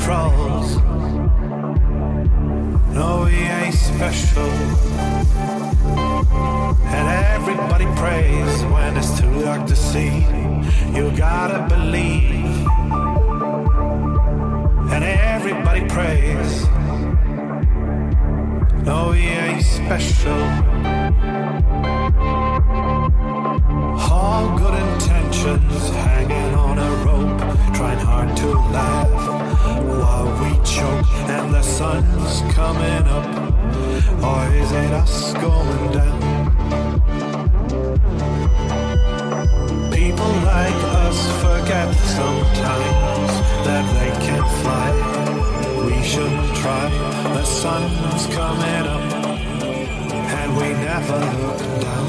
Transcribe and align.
crawls. 0.00 0.76
No, 2.94 3.24
we 3.24 3.34
ain't 3.34 3.74
special. 3.74 4.50
And 6.96 7.06
everybody 7.34 7.86
prays 7.96 8.64
when 8.72 8.96
it's 8.96 9.18
too 9.20 9.42
dark 9.42 9.66
to 9.66 9.76
see. 9.76 10.26
You 10.94 11.10
gotta 11.16 11.66
believe. 11.74 12.66
And 14.92 15.04
everybody 15.04 15.82
prays. 15.88 16.66
No, 18.84 19.10
we 19.10 19.18
ain't 19.18 19.62
special. 19.62 20.42
All 24.10 24.58
good 24.58 24.74
intentions 24.86 25.90
hanging 25.90 26.54
on 26.54 26.78
a 26.78 26.90
rope, 27.04 27.38
trying 27.74 27.98
hard 27.98 28.36
to 28.36 28.48
laugh 28.74 29.07
sun's 31.88 32.54
coming 32.54 33.04
up. 33.16 33.26
Or 34.30 34.42
is 34.62 34.70
it 34.72 34.92
us 35.02 35.32
going 35.44 35.86
down? 35.98 36.20
People 39.98 40.32
like 40.54 40.80
us 41.06 41.18
forget 41.42 41.88
sometimes 42.18 43.32
that 43.66 43.84
they 43.96 44.12
can 44.26 44.44
fly. 44.60 44.88
We 45.86 45.96
shouldn't 46.10 46.52
try. 46.62 46.86
The 47.36 47.44
sun's 47.44 48.24
coming 48.38 48.84
up, 48.96 49.06
and 50.38 50.48
we 50.58 50.68
never 50.88 51.18
look 51.42 51.60
down. 51.86 52.08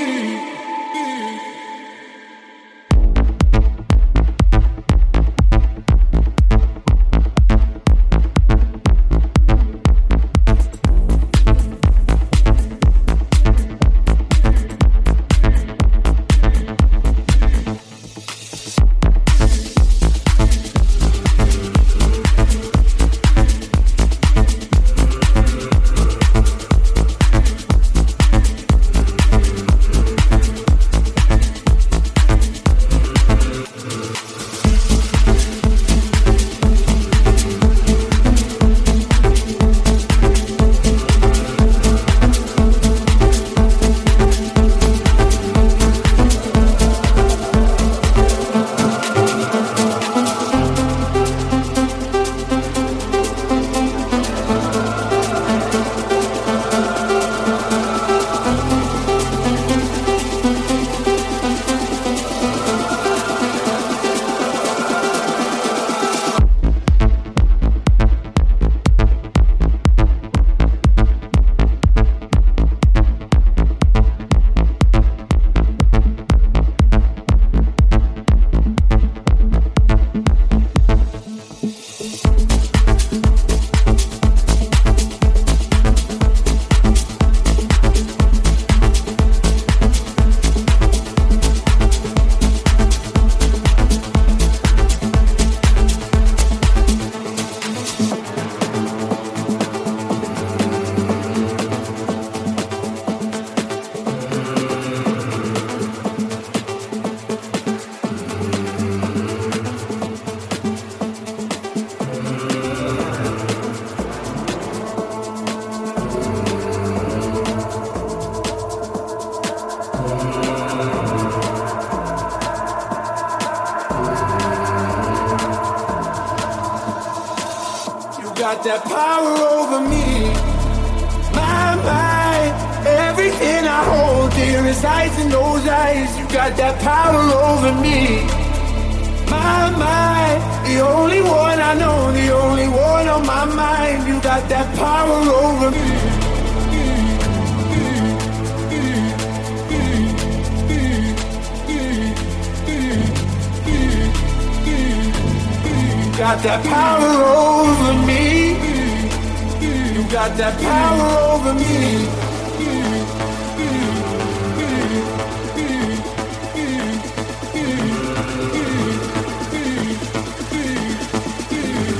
Those 135.31 135.65
eyes. 135.67 136.17
You 136.19 136.27
got 136.27 136.55
that 136.57 136.75
power 136.81 137.25
over 137.49 137.73
me. 137.81 138.27
My 139.29 139.69
mind, 139.71 140.41
the 140.67 140.81
only 140.81 141.21
one 141.21 141.59
I 141.59 141.73
know, 141.73 142.11
the 142.11 142.27
only 142.33 142.67
one 142.67 143.07
on 143.07 143.25
my 143.25 143.45
mind. 143.45 144.07
You 144.07 144.21
got 144.21 144.47
that 144.49 144.67
power 144.75 145.19
over 145.43 145.71
me. 145.71 145.87
You 156.05 156.17
got 156.17 156.43
that 156.43 156.61
power 156.65 157.13
over 157.39 157.93
me. 158.05 158.51
You 159.95 160.03
got 160.11 160.37
that 160.37 160.55
power 160.61 161.09
over 161.33 161.53
me. 161.53 162.20